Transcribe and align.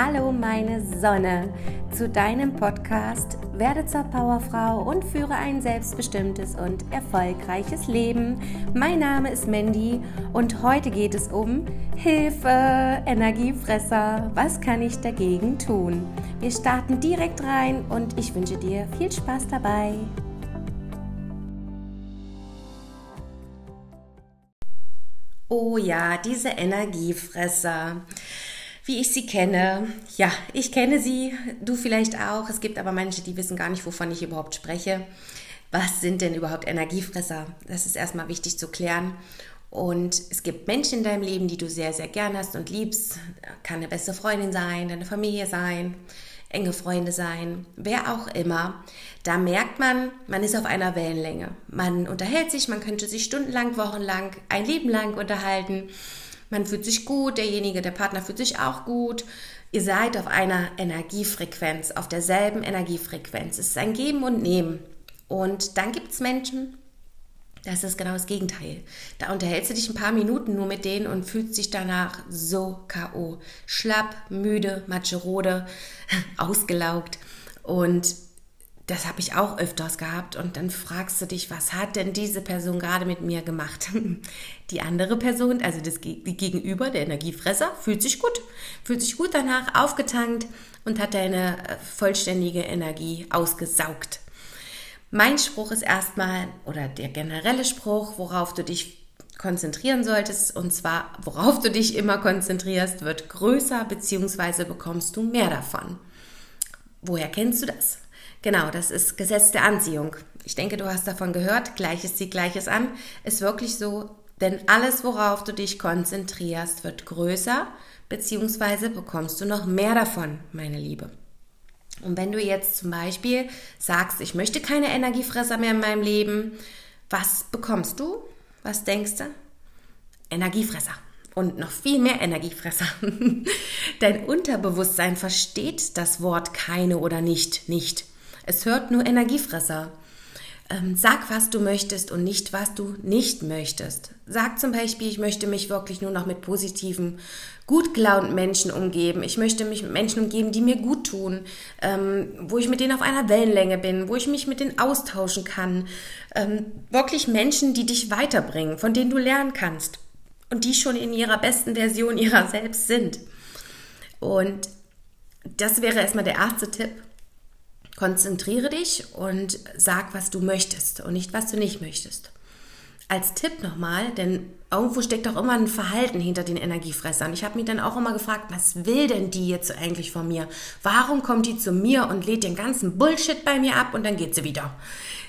Hallo 0.00 0.30
meine 0.30 0.80
Sonne 1.00 1.52
zu 1.90 2.08
deinem 2.08 2.54
Podcast 2.54 3.36
Werde 3.54 3.84
zur 3.84 4.04
Powerfrau 4.04 4.80
und 4.82 5.02
führe 5.02 5.34
ein 5.34 5.60
selbstbestimmtes 5.60 6.54
und 6.54 6.84
erfolgreiches 6.92 7.88
Leben. 7.88 8.40
Mein 8.74 9.00
Name 9.00 9.32
ist 9.32 9.48
Mandy 9.48 10.00
und 10.32 10.62
heute 10.62 10.92
geht 10.92 11.16
es 11.16 11.26
um 11.26 11.66
Hilfe, 11.96 13.02
Energiefresser. 13.06 14.30
Was 14.34 14.60
kann 14.60 14.82
ich 14.82 15.00
dagegen 15.00 15.58
tun? 15.58 16.06
Wir 16.38 16.52
starten 16.52 17.00
direkt 17.00 17.42
rein 17.42 17.84
und 17.88 18.16
ich 18.20 18.32
wünsche 18.36 18.56
dir 18.56 18.86
viel 18.98 19.10
Spaß 19.10 19.48
dabei. 19.48 19.94
Oh 25.48 25.76
ja, 25.76 26.18
diese 26.18 26.50
Energiefresser 26.50 28.02
wie 28.88 29.00
ich 29.00 29.12
sie 29.12 29.26
kenne. 29.26 29.86
Ja, 30.16 30.32
ich 30.54 30.72
kenne 30.72 30.98
sie, 30.98 31.34
du 31.60 31.76
vielleicht 31.76 32.18
auch. 32.18 32.48
Es 32.48 32.60
gibt 32.60 32.78
aber 32.78 32.90
manche, 32.90 33.20
die 33.20 33.36
wissen 33.36 33.56
gar 33.56 33.68
nicht, 33.68 33.84
wovon 33.84 34.10
ich 34.10 34.22
überhaupt 34.22 34.54
spreche. 34.54 35.06
Was 35.70 36.00
sind 36.00 36.22
denn 36.22 36.34
überhaupt 36.34 36.66
Energiefresser? 36.66 37.46
Das 37.66 37.84
ist 37.84 37.96
erstmal 37.96 38.28
wichtig 38.28 38.58
zu 38.58 38.68
klären. 38.68 39.14
Und 39.70 40.22
es 40.30 40.42
gibt 40.42 40.66
Menschen 40.66 40.98
in 40.98 41.04
deinem 41.04 41.22
Leben, 41.22 41.48
die 41.48 41.58
du 41.58 41.68
sehr, 41.68 41.92
sehr 41.92 42.08
gern 42.08 42.34
hast 42.34 42.56
und 42.56 42.70
liebst. 42.70 43.18
Kann 43.62 43.76
eine 43.76 43.88
beste 43.88 44.14
Freundin 44.14 44.52
sein, 44.52 44.88
deine 44.88 45.04
Familie 45.04 45.46
sein, 45.46 45.94
enge 46.48 46.72
Freunde 46.72 47.12
sein, 47.12 47.66
wer 47.76 48.14
auch 48.14 48.28
immer. 48.28 48.82
Da 49.22 49.36
merkt 49.36 49.78
man, 49.78 50.10
man 50.26 50.42
ist 50.42 50.56
auf 50.56 50.64
einer 50.64 50.96
Wellenlänge. 50.96 51.50
Man 51.68 52.08
unterhält 52.08 52.50
sich, 52.50 52.68
man 52.68 52.80
könnte 52.80 53.06
sich 53.06 53.24
stundenlang, 53.24 53.76
wochenlang, 53.76 54.30
ein 54.48 54.64
Leben 54.64 54.88
lang 54.88 55.12
unterhalten. 55.12 55.90
Man 56.50 56.66
fühlt 56.66 56.84
sich 56.84 57.04
gut, 57.04 57.38
derjenige, 57.38 57.82
der 57.82 57.90
Partner 57.90 58.22
fühlt 58.22 58.38
sich 58.38 58.58
auch 58.58 58.84
gut. 58.84 59.24
Ihr 59.70 59.82
seid 59.82 60.16
auf 60.16 60.26
einer 60.26 60.68
Energiefrequenz, 60.78 61.90
auf 61.90 62.08
derselben 62.08 62.62
Energiefrequenz. 62.62 63.58
Es 63.58 63.68
ist 63.68 63.78
ein 63.78 63.92
Geben 63.92 64.22
und 64.22 64.42
Nehmen. 64.42 64.78
Und 65.28 65.76
dann 65.76 65.92
gibt 65.92 66.12
es 66.12 66.20
Menschen, 66.20 66.78
das 67.64 67.84
ist 67.84 67.98
genau 67.98 68.12
das 68.12 68.26
Gegenteil. 68.26 68.82
Da 69.18 69.32
unterhältst 69.32 69.70
du 69.70 69.74
dich 69.74 69.88
ein 69.90 69.94
paar 69.94 70.12
Minuten 70.12 70.54
nur 70.54 70.66
mit 70.66 70.86
denen 70.86 71.06
und 71.06 71.24
fühlst 71.24 71.58
dich 71.58 71.68
danach 71.70 72.20
so 72.30 72.80
K.O. 72.88 73.38
Schlapp, 73.66 74.16
müde, 74.30 74.84
matschrode, 74.86 75.66
ausgelaugt. 76.38 77.18
Und 77.62 78.14
das 78.88 79.06
habe 79.06 79.20
ich 79.20 79.34
auch 79.34 79.58
öfters 79.58 79.98
gehabt 79.98 80.34
und 80.36 80.56
dann 80.56 80.70
fragst 80.70 81.20
du 81.20 81.26
dich, 81.26 81.50
was 81.50 81.74
hat 81.74 81.94
denn 81.94 82.14
diese 82.14 82.40
Person 82.40 82.78
gerade 82.78 83.04
mit 83.04 83.20
mir 83.20 83.42
gemacht? 83.42 83.90
Die 84.70 84.80
andere 84.80 85.16
Person, 85.16 85.62
also 85.62 85.80
das 85.80 86.00
die 86.00 86.36
Gegenüber, 86.36 86.90
der 86.90 87.02
Energiefresser, 87.02 87.72
fühlt 87.80 88.02
sich 88.02 88.18
gut, 88.18 88.42
fühlt 88.84 89.00
sich 89.00 89.16
gut 89.16 89.32
danach, 89.32 89.74
aufgetankt 89.74 90.46
und 90.84 91.00
hat 91.00 91.14
deine 91.14 91.56
äh, 91.66 91.76
vollständige 91.78 92.60
Energie 92.60 93.26
ausgesaugt. 93.30 94.20
Mein 95.10 95.38
Spruch 95.38 95.70
ist 95.70 95.82
erstmal, 95.82 96.48
oder 96.66 96.86
der 96.86 97.08
generelle 97.08 97.64
Spruch, 97.64 98.18
worauf 98.18 98.52
du 98.52 98.62
dich 98.62 99.06
konzentrieren 99.38 100.04
solltest, 100.04 100.54
und 100.54 100.74
zwar, 100.74 101.12
worauf 101.22 101.60
du 101.60 101.70
dich 101.70 101.96
immer 101.96 102.18
konzentrierst, 102.18 103.02
wird 103.02 103.30
größer, 103.30 103.86
beziehungsweise 103.86 104.66
bekommst 104.66 105.16
du 105.16 105.22
mehr 105.22 105.48
davon. 105.48 105.98
Woher 107.00 107.28
kennst 107.28 107.62
du 107.62 107.66
das? 107.66 108.00
Genau, 108.42 108.70
das 108.70 108.90
ist 108.90 109.16
Gesetz 109.16 109.50
der 109.50 109.64
Anziehung. 109.64 110.16
Ich 110.44 110.54
denke, 110.54 110.76
du 110.76 110.86
hast 110.86 111.06
davon 111.06 111.32
gehört. 111.32 111.76
Gleiches 111.76 112.16
zieht 112.16 112.30
Gleiches 112.30 112.68
an. 112.68 112.88
Ist 113.24 113.40
wirklich 113.40 113.76
so, 113.76 114.16
denn 114.40 114.60
alles, 114.68 115.04
worauf 115.04 115.44
du 115.44 115.52
dich 115.52 115.78
konzentrierst, 115.78 116.84
wird 116.84 117.06
größer, 117.06 117.66
beziehungsweise 118.08 118.90
bekommst 118.90 119.40
du 119.40 119.44
noch 119.44 119.66
mehr 119.66 119.94
davon, 119.94 120.38
meine 120.52 120.78
Liebe. 120.78 121.10
Und 122.02 122.16
wenn 122.16 122.30
du 122.30 122.40
jetzt 122.40 122.76
zum 122.76 122.90
Beispiel 122.90 123.48
sagst, 123.78 124.20
ich 124.20 124.34
möchte 124.34 124.60
keine 124.60 124.88
Energiefresser 124.88 125.58
mehr 125.58 125.72
in 125.72 125.80
meinem 125.80 126.02
Leben, 126.02 126.52
was 127.10 127.44
bekommst 127.50 127.98
du? 127.98 128.22
Was 128.62 128.84
denkst 128.84 129.16
du? 129.16 129.24
Energiefresser. 130.30 130.92
Und 131.34 131.58
noch 131.58 131.70
viel 131.70 131.98
mehr 131.98 132.20
Energiefresser. 132.20 132.86
Dein 134.00 134.24
Unterbewusstsein 134.24 135.16
versteht 135.16 135.96
das 135.96 136.20
Wort 136.20 136.54
keine 136.54 136.98
oder 136.98 137.20
nicht 137.20 137.68
nicht. 137.68 138.04
Es 138.48 138.64
hört 138.64 138.90
nur 138.90 139.04
Energiefresser. 139.04 139.92
Ähm, 140.70 140.96
sag, 140.96 141.30
was 141.30 141.50
du 141.50 141.60
möchtest 141.60 142.10
und 142.10 142.24
nicht, 142.24 142.54
was 142.54 142.74
du 142.74 142.94
nicht 143.02 143.42
möchtest. 143.42 144.12
Sag 144.26 144.58
zum 144.58 144.72
Beispiel, 144.72 145.06
ich 145.06 145.18
möchte 145.18 145.46
mich 145.46 145.68
wirklich 145.68 146.00
nur 146.00 146.10
noch 146.10 146.24
mit 146.24 146.40
positiven, 146.40 147.18
gut 147.66 147.92
gelaunten 147.92 148.34
Menschen 148.34 148.70
umgeben. 148.70 149.22
Ich 149.22 149.36
möchte 149.36 149.66
mich 149.66 149.82
mit 149.82 149.92
Menschen 149.92 150.24
umgeben, 150.24 150.50
die 150.50 150.62
mir 150.62 150.76
gut 150.76 151.08
tun, 151.08 151.40
ähm, 151.82 152.28
wo 152.40 152.56
ich 152.56 152.70
mit 152.70 152.80
denen 152.80 152.92
auf 152.92 153.02
einer 153.02 153.28
Wellenlänge 153.28 153.76
bin, 153.76 154.08
wo 154.08 154.16
ich 154.16 154.26
mich 154.26 154.46
mit 154.46 154.60
denen 154.60 154.78
austauschen 154.78 155.44
kann. 155.44 155.86
Ähm, 156.34 156.64
wirklich 156.88 157.28
Menschen, 157.28 157.74
die 157.74 157.84
dich 157.84 158.10
weiterbringen, 158.10 158.78
von 158.78 158.94
denen 158.94 159.10
du 159.10 159.18
lernen 159.18 159.52
kannst 159.52 159.98
und 160.48 160.64
die 160.64 160.72
schon 160.72 160.96
in 160.96 161.12
ihrer 161.12 161.36
besten 161.36 161.74
Version 161.74 162.16
ihrer 162.16 162.48
selbst 162.48 162.86
sind. 162.86 163.20
Und 164.20 164.70
das 165.58 165.82
wäre 165.82 166.00
erstmal 166.00 166.24
der 166.24 166.36
erste 166.36 166.70
Tipp 166.70 166.92
Konzentriere 167.98 168.70
dich 168.70 169.12
und 169.14 169.58
sag, 169.76 170.14
was 170.14 170.30
du 170.30 170.40
möchtest 170.40 171.00
und 171.00 171.14
nicht, 171.14 171.32
was 171.32 171.50
du 171.50 171.56
nicht 171.56 171.80
möchtest. 171.80 172.30
Als 173.08 173.34
Tipp 173.34 173.60
nochmal, 173.60 174.12
denn 174.12 174.50
irgendwo 174.70 175.02
steckt 175.02 175.26
auch 175.26 175.36
immer 175.36 175.54
ein 175.54 175.66
Verhalten 175.66 176.20
hinter 176.20 176.44
den 176.44 176.56
Energiefressern. 176.56 177.32
Ich 177.32 177.42
habe 177.42 177.56
mich 177.56 177.64
dann 177.64 177.80
auch 177.80 177.96
immer 177.96 178.12
gefragt, 178.12 178.52
was 178.52 178.84
will 178.86 179.08
denn 179.08 179.32
die 179.32 179.48
jetzt 179.48 179.76
eigentlich 179.76 180.12
von 180.12 180.28
mir? 180.28 180.46
Warum 180.84 181.24
kommt 181.24 181.46
die 181.46 181.58
zu 181.58 181.72
mir 181.72 182.06
und 182.06 182.24
lädt 182.24 182.44
den 182.44 182.54
ganzen 182.54 182.98
Bullshit 182.98 183.44
bei 183.44 183.58
mir 183.58 183.74
ab 183.74 183.94
und 183.94 184.06
dann 184.06 184.16
geht 184.16 184.36
sie 184.36 184.44
wieder? 184.44 184.76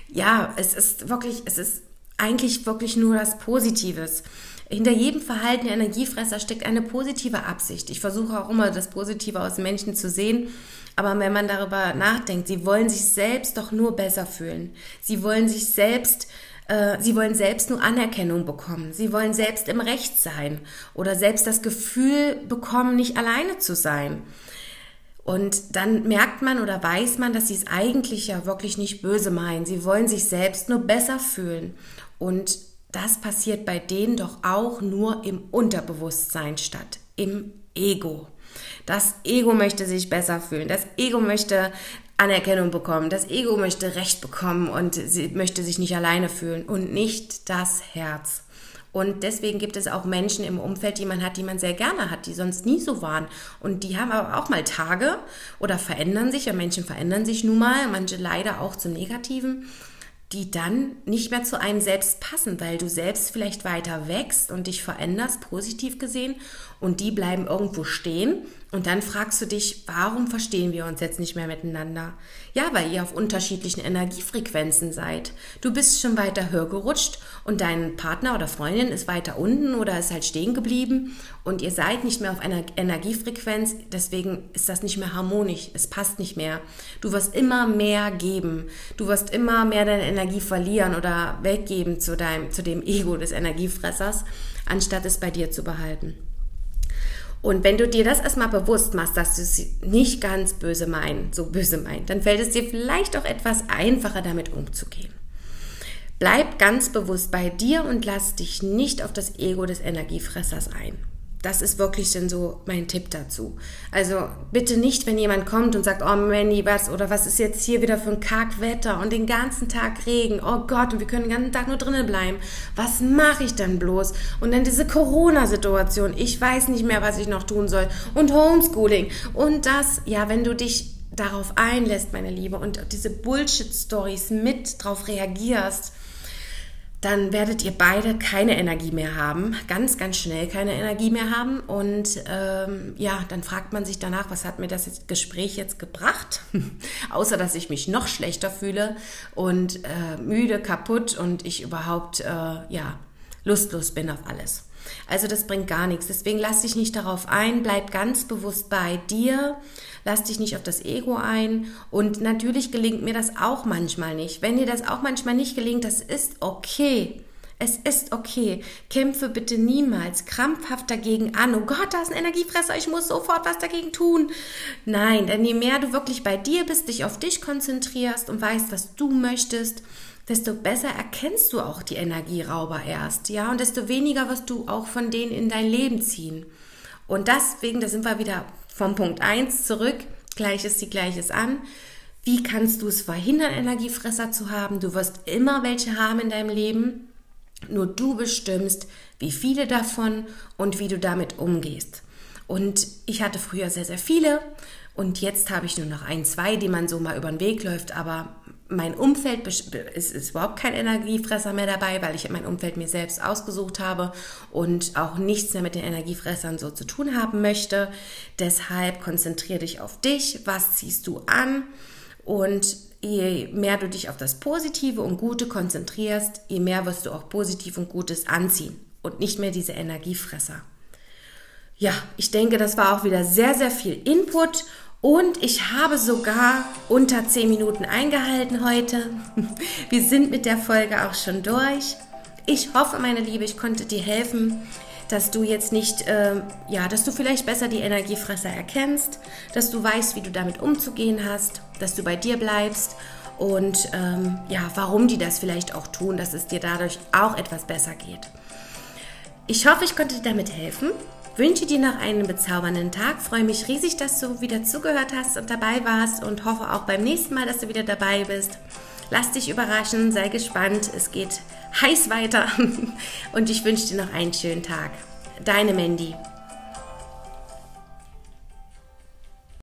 Ja, 0.07 0.53
es 0.55 0.75
ist 0.75 1.09
wirklich, 1.09 1.41
es 1.45 1.57
ist 1.57 1.81
eigentlich 2.19 2.65
wirklich 2.65 2.97
nur 2.97 3.15
das 3.15 3.37
Positives. 3.37 4.23
Hinter 4.69 4.91
jedem 4.91 5.21
Verhalten 5.21 5.65
der 5.65 5.75
Energiefresser 5.75 6.39
steckt 6.39 6.65
eine 6.65 6.83
positive 6.83 7.43
Absicht. 7.43 7.89
Ich 7.89 7.99
versuche 7.99 8.39
auch 8.39 8.49
immer 8.49 8.69
das 8.69 8.89
Positive 8.89 9.41
aus 9.41 9.57
Menschen 9.57 9.95
zu 9.95 10.09
sehen 10.09 10.49
aber 10.99 11.17
wenn 11.17 11.31
man 11.31 11.47
darüber 11.47 11.93
nachdenkt, 11.93 12.49
sie 12.49 12.65
wollen 12.65 12.89
sich 12.89 13.05
selbst 13.05 13.55
doch 13.55 13.71
nur 13.71 13.95
besser 13.95 14.25
fühlen. 14.25 14.73
Sie 14.99 15.23
wollen 15.23 15.47
sich 15.47 15.67
selbst 15.67 16.27
äh, 16.67 16.97
Sie 16.99 17.15
wollen 17.15 17.35
selbst 17.35 17.69
nur 17.69 17.81
Anerkennung 17.81 18.45
bekommen. 18.45 18.91
Sie 18.91 19.13
wollen 19.13 19.33
selbst 19.33 19.69
im 19.69 19.79
Recht 19.79 20.17
sein 20.17 20.59
oder 20.93 21.15
selbst 21.15 21.47
das 21.47 21.61
Gefühl 21.61 22.35
bekommen, 22.49 22.97
nicht 22.97 23.15
alleine 23.15 23.59
zu 23.59 23.77
sein. 23.77 24.23
Und 25.23 25.77
dann 25.77 26.05
merkt 26.05 26.41
man 26.41 26.61
oder 26.61 26.83
weiß 26.83 27.17
man, 27.17 27.31
dass 27.31 27.47
sie 27.47 27.55
es 27.55 27.67
eigentlich 27.67 28.27
ja 28.27 28.45
wirklich 28.45 28.77
nicht 28.77 29.01
böse 29.01 29.31
meinen. 29.31 29.65
Sie 29.65 29.85
wollen 29.85 30.09
sich 30.09 30.25
selbst 30.25 30.67
nur 30.67 30.79
besser 30.79 31.17
fühlen. 31.17 31.75
Und 32.19 32.59
das 32.91 33.19
passiert 33.21 33.65
bei 33.65 33.79
denen 33.79 34.17
doch 34.17 34.43
auch 34.43 34.81
nur 34.81 35.23
im 35.23 35.43
Unterbewusstsein 35.51 36.57
statt 36.57 36.99
im 37.15 37.53
Ego. 37.75 38.27
Das 38.85 39.15
Ego 39.23 39.53
möchte 39.53 39.85
sich 39.85 40.09
besser 40.09 40.39
fühlen. 40.39 40.67
Das 40.67 40.85
Ego 40.97 41.19
möchte 41.19 41.71
Anerkennung 42.17 42.71
bekommen. 42.71 43.09
Das 43.09 43.29
Ego 43.29 43.57
möchte 43.57 43.95
Recht 43.95 44.21
bekommen 44.21 44.67
und 44.69 44.95
sie 44.95 45.29
möchte 45.29 45.63
sich 45.63 45.79
nicht 45.79 45.95
alleine 45.95 46.29
fühlen 46.29 46.65
und 46.65 46.91
nicht 46.93 47.49
das 47.49 47.81
Herz. 47.93 48.43
Und 48.91 49.21
deswegen 49.21 49.59
gibt 49.59 49.77
es 49.77 49.87
auch 49.87 50.03
Menschen 50.03 50.43
im 50.43 50.59
Umfeld, 50.59 50.97
die 50.97 51.05
man 51.05 51.23
hat, 51.23 51.37
die 51.37 51.43
man 51.43 51.59
sehr 51.59 51.73
gerne 51.73 52.09
hat, 52.09 52.25
die 52.25 52.33
sonst 52.33 52.65
nie 52.65 52.79
so 52.79 53.03
waren. 53.03 53.27
Und 53.59 53.83
die 53.83 53.99
haben 53.99 54.11
aber 54.11 54.37
auch 54.37 54.49
mal 54.49 54.63
Tage 54.63 55.17
oder 55.59 55.77
verändern 55.77 56.31
sich. 56.31 56.45
Ja, 56.45 56.53
Menschen 56.53 56.83
verändern 56.83 57.23
sich 57.23 57.43
nun 57.43 57.59
mal, 57.59 57.87
manche 57.91 58.17
leider 58.17 58.61
auch 58.61 58.75
zum 58.75 58.93
Negativen 58.93 59.67
die 60.31 60.51
dann 60.51 60.97
nicht 61.05 61.31
mehr 61.31 61.43
zu 61.43 61.59
einem 61.59 61.81
selbst 61.81 62.19
passen, 62.19 62.59
weil 62.59 62.77
du 62.77 62.87
selbst 62.87 63.31
vielleicht 63.31 63.65
weiter 63.65 64.07
wächst 64.07 64.51
und 64.51 64.67
dich 64.67 64.83
veränderst, 64.83 65.41
positiv 65.41 65.97
gesehen, 65.97 66.35
und 66.79 66.99
die 66.99 67.11
bleiben 67.11 67.47
irgendwo 67.47 67.83
stehen. 67.83 68.45
Und 68.71 68.85
dann 68.85 69.01
fragst 69.01 69.41
du 69.41 69.47
dich, 69.47 69.83
warum 69.87 70.27
verstehen 70.27 70.73
wir 70.73 70.85
uns 70.85 70.99
jetzt 70.99 71.19
nicht 71.19 71.35
mehr 71.35 71.47
miteinander? 71.47 72.13
Ja, 72.53 72.69
weil 72.71 72.91
ihr 72.91 73.01
auf 73.01 73.15
unterschiedlichen 73.15 73.83
Energiefrequenzen 73.83 74.93
seid. 74.93 75.33
Du 75.61 75.73
bist 75.73 75.99
schon 75.99 76.17
weiter 76.17 76.51
höher 76.51 76.69
gerutscht 76.69 77.17
und 77.45 77.61
dein 77.61 77.95
Partner 77.95 78.35
oder 78.35 78.47
Freundin 78.47 78.89
ist 78.89 79.07
weiter 79.07 79.39
unten 79.39 79.73
oder 79.73 79.97
ist 79.97 80.11
halt 80.11 80.23
stehen 80.23 80.53
geblieben 80.53 81.17
und 81.43 81.63
ihr 81.63 81.71
seid 81.71 82.03
nicht 82.03 82.21
mehr 82.21 82.31
auf 82.31 82.41
einer 82.41 82.63
Energiefrequenz. 82.77 83.73
Deswegen 83.91 84.49
ist 84.53 84.69
das 84.69 84.83
nicht 84.83 84.97
mehr 84.97 85.15
harmonisch. 85.15 85.71
Es 85.73 85.87
passt 85.87 86.19
nicht 86.19 86.37
mehr. 86.37 86.61
Du 87.01 87.11
wirst 87.11 87.33
immer 87.33 87.65
mehr 87.65 88.11
geben. 88.11 88.67
Du 88.97 89.07
wirst 89.07 89.31
immer 89.31 89.65
mehr 89.65 89.85
deine 89.85 90.03
Energie 90.03 90.41
verlieren 90.41 90.93
oder 90.93 91.39
weggeben 91.41 91.99
zu 91.99 92.15
deinem, 92.15 92.51
zu 92.51 92.61
dem 92.61 92.83
Ego 92.83 93.17
des 93.17 93.31
Energiefressers, 93.31 94.25
anstatt 94.67 95.05
es 95.05 95.17
bei 95.17 95.31
dir 95.31 95.49
zu 95.49 95.63
behalten. 95.63 96.28
Und 97.41 97.63
wenn 97.63 97.77
du 97.77 97.87
dir 97.87 98.03
das 98.03 98.19
erstmal 98.19 98.49
bewusst 98.49 98.93
machst, 98.93 99.15
dass 99.15 99.37
du 99.37 99.41
es 99.41 99.65
nicht 99.81 100.19
ganz 100.19 100.53
böse 100.53 100.87
meinen, 100.87 101.31
so 101.31 101.45
böse 101.45 101.77
meint, 101.77 102.09
dann 102.09 102.21
fällt 102.21 102.41
es 102.41 102.51
dir 102.51 102.63
vielleicht 102.63 103.15
auch 103.15 103.25
etwas 103.25 103.63
einfacher 103.69 104.21
damit 104.21 104.51
umzugehen. 104.51 105.13
Bleib 106.19 106.59
ganz 106.59 106.89
bewusst 106.89 107.31
bei 107.31 107.49
dir 107.49 107.85
und 107.85 108.03
lass 108.03 108.35
dich 108.35 108.61
nicht 108.61 109.01
auf 109.03 109.13
das 109.13 109.39
Ego 109.39 109.65
des 109.65 109.79
Energiefressers 109.79 110.69
ein. 110.73 110.97
Das 111.41 111.61
ist 111.61 111.79
wirklich 111.79 112.11
dann 112.11 112.27
so 112.27 112.61
mein 112.65 112.87
Tipp 112.87 113.09
dazu. 113.09 113.57
Also 113.91 114.27
bitte 114.51 114.75
nicht, 114.77 115.05
wenn 115.05 115.17
jemand 115.17 115.45
kommt 115.45 115.75
und 115.75 115.85
sagt, 115.85 116.01
oh 116.01 116.15
Manny, 116.15 116.65
was 116.65 116.89
oder 116.89 117.09
was 117.09 117.27
ist 117.27 117.39
jetzt 117.39 117.63
hier 117.63 117.81
wieder 117.81 117.97
für 117.97 118.11
ein 118.11 118.19
Kackwetter 118.19 118.99
und 118.99 119.13
den 119.13 119.25
ganzen 119.25 119.69
Tag 119.69 120.05
Regen. 120.05 120.41
Oh 120.43 120.67
Gott, 120.67 120.91
und 120.91 120.99
wir 120.99 121.07
können 121.07 121.23
den 121.23 121.31
ganzen 121.31 121.53
Tag 121.53 121.67
nur 121.67 121.77
drinnen 121.77 122.05
bleiben. 122.05 122.37
Was 122.75 122.99
mache 122.99 123.45
ich 123.45 123.55
dann 123.55 123.79
bloß? 123.79 124.13
Und 124.41 124.53
dann 124.53 124.65
diese 124.65 124.85
Corona-Situation. 124.85 126.13
Ich 126.17 126.39
weiß 126.41 126.67
nicht 126.67 126.83
mehr, 126.83 127.01
was 127.01 127.17
ich 127.17 127.27
noch 127.27 127.43
tun 127.43 127.69
soll. 127.69 127.87
Und 128.15 128.33
Homeschooling. 128.33 129.09
Und 129.33 129.65
das, 129.65 130.01
ja, 130.05 130.27
wenn 130.27 130.43
du 130.43 130.53
dich 130.53 130.95
darauf 131.15 131.53
einlässt, 131.55 132.11
meine 132.11 132.31
Liebe, 132.31 132.57
und 132.57 132.81
diese 132.91 133.09
Bullshit-Stories 133.09 134.29
mit 134.31 134.83
drauf 134.83 135.07
reagierst, 135.07 135.93
dann 137.01 137.31
werdet 137.31 137.63
ihr 137.63 137.71
beide 137.71 138.17
keine 138.17 138.57
Energie 138.57 138.91
mehr 138.91 139.15
haben, 139.15 139.55
ganz, 139.67 139.97
ganz 139.97 140.17
schnell 140.17 140.47
keine 140.47 140.73
Energie 140.73 141.09
mehr 141.09 141.31
haben. 141.31 141.61
Und 141.61 142.23
ähm, 142.27 142.93
ja, 142.97 143.23
dann 143.29 143.41
fragt 143.41 143.71
man 143.71 143.85
sich 143.85 143.99
danach, 143.99 144.29
was 144.29 144.43
hat 144.43 144.59
mir 144.59 144.67
das 144.67 144.85
jetzt, 144.85 145.07
Gespräch 145.07 145.55
jetzt 145.55 145.79
gebracht? 145.79 146.41
Außer 147.09 147.37
dass 147.37 147.55
ich 147.55 147.69
mich 147.69 147.87
noch 147.87 148.07
schlechter 148.07 148.51
fühle 148.51 148.97
und 149.33 149.85
äh, 149.85 150.21
müde, 150.21 150.59
kaputt 150.59 151.17
und 151.17 151.45
ich 151.45 151.61
überhaupt 151.61 152.19
äh, 152.19 152.25
ja 152.25 152.99
lustlos 153.45 153.91
bin 153.91 154.09
auf 154.09 154.19
alles. 154.27 154.68
Also 155.07 155.27
das 155.27 155.47
bringt 155.47 155.67
gar 155.67 155.87
nichts. 155.87 156.07
Deswegen 156.07 156.39
lass 156.39 156.61
dich 156.61 156.75
nicht 156.75 156.95
darauf 156.95 157.27
ein, 157.27 157.63
bleib 157.63 157.91
ganz 157.91 158.25
bewusst 158.25 158.69
bei 158.69 158.99
dir, 159.09 159.57
lass 160.05 160.23
dich 160.23 160.39
nicht 160.39 160.55
auf 160.55 160.63
das 160.63 160.83
Ego 160.83 161.15
ein. 161.15 161.67
Und 161.91 162.21
natürlich 162.21 162.71
gelingt 162.71 163.01
mir 163.01 163.13
das 163.13 163.37
auch 163.37 163.65
manchmal 163.65 164.15
nicht. 164.15 164.41
Wenn 164.41 164.57
dir 164.57 164.65
das 164.65 164.87
auch 164.87 165.01
manchmal 165.01 165.35
nicht 165.35 165.55
gelingt, 165.55 165.83
das 165.83 166.01
ist 166.01 166.37
okay. 166.39 167.21
Es 167.61 167.75
ist 167.75 168.13
okay. 168.13 168.63
Kämpfe 168.89 169.27
bitte 169.27 169.57
niemals 169.57 170.23
krampfhaft 170.23 170.89
dagegen 170.89 171.35
an. 171.35 171.53
Oh 171.53 171.65
Gott, 171.65 171.93
da 171.93 172.01
ist 172.01 172.09
ein 172.09 172.17
Energiefresser, 172.17 172.77
ich 172.77 172.87
muss 172.87 173.09
sofort 173.09 173.45
was 173.45 173.57
dagegen 173.57 173.91
tun. 173.91 174.31
Nein, 174.85 175.27
denn 175.27 175.43
je 175.43 175.53
mehr 175.53 175.79
du 175.79 175.91
wirklich 175.91 176.23
bei 176.23 176.37
dir 176.37 176.65
bist, 176.65 176.87
dich 176.87 177.03
auf 177.03 177.19
dich 177.19 177.41
konzentrierst 177.41 178.29
und 178.29 178.41
weißt, 178.41 178.71
was 178.71 178.95
du 178.95 179.09
möchtest, 179.09 179.83
desto 180.29 180.53
besser 180.53 180.87
erkennst 180.87 181.51
du 181.51 181.59
auch 181.59 181.83
die 181.83 181.95
Energierauber 181.95 182.81
erst, 182.87 183.27
ja, 183.27 183.51
und 183.51 183.59
desto 183.59 183.89
weniger 183.89 184.29
wirst 184.29 184.49
du 184.49 184.67
auch 184.69 184.87
von 184.87 185.11
denen 185.11 185.33
in 185.33 185.49
dein 185.49 185.67
Leben 185.69 186.01
ziehen. 186.01 186.45
Und 187.07 187.27
deswegen, 187.27 187.81
da 187.81 187.89
sind 187.89 188.05
wir 188.05 188.19
wieder 188.19 188.45
vom 188.73 188.95
Punkt 188.95 189.21
1 189.21 189.65
zurück, 189.65 189.97
Gleiches 190.37 190.77
die 190.77 190.89
Gleiches 190.89 191.31
an. 191.31 191.59
Wie 192.23 192.41
kannst 192.41 192.81
du 192.81 192.87
es 192.87 193.01
verhindern, 193.01 193.51
Energiefresser 193.51 194.31
zu 194.31 194.51
haben? 194.51 194.79
Du 194.79 194.93
wirst 194.93 195.21
immer 195.25 195.63
welche 195.63 195.97
haben 195.97 196.21
in 196.21 196.29
deinem 196.29 196.49
Leben. 196.49 197.08
Nur 197.67 197.87
du 197.87 198.15
bestimmst, 198.15 198.87
wie 199.19 199.31
viele 199.31 199.67
davon 199.67 200.25
und 200.57 200.79
wie 200.79 200.87
du 200.87 200.97
damit 200.97 201.37
umgehst. 201.37 202.03
Und 202.47 202.87
ich 203.05 203.21
hatte 203.21 203.37
früher 203.37 203.69
sehr, 203.69 203.85
sehr 203.85 203.97
viele 203.97 204.39
und 204.95 205.21
jetzt 205.21 205.49
habe 205.49 205.65
ich 205.65 205.77
nur 205.77 205.87
noch 205.87 206.01
ein, 206.01 206.25
zwei, 206.25 206.55
die 206.55 206.67
man 206.67 206.87
so 206.87 206.99
mal 206.99 207.15
über 207.15 207.29
den 207.29 207.39
Weg 207.39 207.63
läuft, 207.63 207.95
aber 207.95 208.35
mein 208.67 208.93
Umfeld 208.95 209.47
ist, 209.47 209.73
ist 209.75 210.29
überhaupt 210.29 210.59
kein 210.59 210.73
Energiefresser 210.73 211.53
mehr 211.53 211.65
dabei, 211.65 212.01
weil 212.01 212.15
ich 212.15 212.29
mein 212.29 212.45
Umfeld 212.45 212.77
mir 212.77 212.87
selbst 212.87 213.23
ausgesucht 213.23 213.79
habe 213.79 214.11
und 214.51 214.95
auch 214.95 215.17
nichts 215.17 215.53
mehr 215.53 215.63
mit 215.63 215.75
den 215.75 215.83
Energiefressern 215.83 216.57
so 216.59 216.69
zu 216.69 216.85
tun 216.85 217.15
haben 217.15 217.41
möchte. 217.41 217.91
Deshalb 218.37 219.01
konzentriere 219.01 219.59
dich 219.59 219.79
auf 219.79 220.01
dich, 220.01 220.41
was 220.45 220.75
ziehst 220.75 221.07
du 221.07 221.21
an 221.25 221.63
und 222.25 222.77
je 223.01 223.47
mehr 223.53 223.77
du 223.77 223.87
dich 223.87 224.09
auf 224.09 224.17
das 224.17 224.39
Positive 224.39 225.01
und 225.01 225.17
Gute 225.17 225.47
konzentrierst, 225.47 226.41
je 226.47 226.59
mehr 226.59 226.85
wirst 226.85 227.05
du 227.05 227.11
auch 227.11 227.29
Positiv 227.29 227.77
und 227.77 227.89
Gutes 227.89 228.27
anziehen 228.27 228.79
und 229.01 229.19
nicht 229.19 229.39
mehr 229.39 229.51
diese 229.51 229.71
Energiefresser. 229.73 230.61
Ja, 231.77 231.93
ich 232.17 232.31
denke, 232.31 232.57
das 232.57 232.75
war 232.75 232.97
auch 232.97 233.03
wieder 233.05 233.23
sehr, 233.23 233.53
sehr 233.53 233.71
viel 233.71 234.01
Input 234.03 234.65
und 235.01 235.41
ich 235.41 235.71
habe 235.71 235.97
sogar 235.97 236.65
unter 236.89 237.25
10 237.25 237.47
Minuten 237.47 237.85
eingehalten 237.85 238.65
heute. 238.65 239.09
Wir 239.89 240.03
sind 240.03 240.29
mit 240.29 240.45
der 240.45 240.57
Folge 240.57 241.07
auch 241.07 241.13
schon 241.13 241.41
durch. 241.41 241.95
Ich 242.45 242.73
hoffe, 242.73 242.99
meine 242.99 243.21
Liebe, 243.21 243.45
ich 243.45 243.57
konnte 243.57 243.85
dir 243.85 244.01
helfen, 244.01 244.67
dass 245.09 245.31
du 245.31 245.43
jetzt 245.43 245.71
nicht, 245.71 246.07
äh, 246.07 246.41
ja, 246.69 246.87
dass 246.87 247.03
du 247.03 247.11
vielleicht 247.11 247.45
besser 247.45 247.67
die 247.67 247.79
Energiefresser 247.79 248.49
erkennst, 248.49 249.19
dass 249.53 249.69
du 249.71 249.83
weißt, 249.83 250.15
wie 250.15 250.21
du 250.21 250.31
damit 250.31 250.61
umzugehen 250.61 251.27
hast, 251.27 251.61
dass 251.79 251.95
du 251.95 252.03
bei 252.03 252.15
dir 252.15 252.37
bleibst 252.37 252.95
und 253.37 253.89
ähm, 253.93 254.39
ja, 254.49 254.61
warum 254.75 255.07
die 255.07 255.17
das 255.17 255.39
vielleicht 255.39 255.75
auch 255.75 255.87
tun, 255.87 256.17
dass 256.17 256.33
es 256.33 256.47
dir 256.47 256.59
dadurch 256.59 256.99
auch 257.11 257.37
etwas 257.37 257.65
besser 257.65 257.95
geht. 257.95 258.29
Ich 259.47 259.67
hoffe, 259.67 259.83
ich 259.83 259.95
konnte 259.95 260.15
dir 260.15 260.21
damit 260.21 260.53
helfen 260.53 260.91
wünsche 261.39 261.65
dir 261.65 261.79
noch 261.79 261.97
einen 261.97 262.27
bezaubernden 262.27 262.91
Tag. 262.91 263.21
Freue 263.21 263.45
mich 263.45 263.69
riesig, 263.69 263.95
dass 263.95 264.19
du 264.19 264.41
wieder 264.41 264.63
zugehört 264.63 265.13
hast 265.15 265.37
und 265.37 265.49
dabei 265.49 265.83
warst 265.85 266.21
und 266.21 266.43
hoffe 266.43 266.71
auch 266.71 266.81
beim 266.81 267.01
nächsten 267.01 267.33
Mal, 267.33 267.45
dass 267.45 267.59
du 267.59 267.69
wieder 267.69 267.83
dabei 267.83 268.25
bist. 268.25 268.59
Lass 269.11 269.31
dich 269.31 269.49
überraschen, 269.49 270.11
sei 270.11 270.29
gespannt. 270.29 270.89
Es 270.95 271.11
geht 271.11 271.41
heiß 271.81 272.09
weiter 272.09 272.47
und 273.33 273.49
ich 273.49 273.63
wünsche 273.63 273.87
dir 273.87 274.03
noch 274.03 274.13
einen 274.13 274.33
schönen 274.33 274.63
Tag. 274.63 274.91
Deine 275.43 275.73
Mandy. 275.73 276.15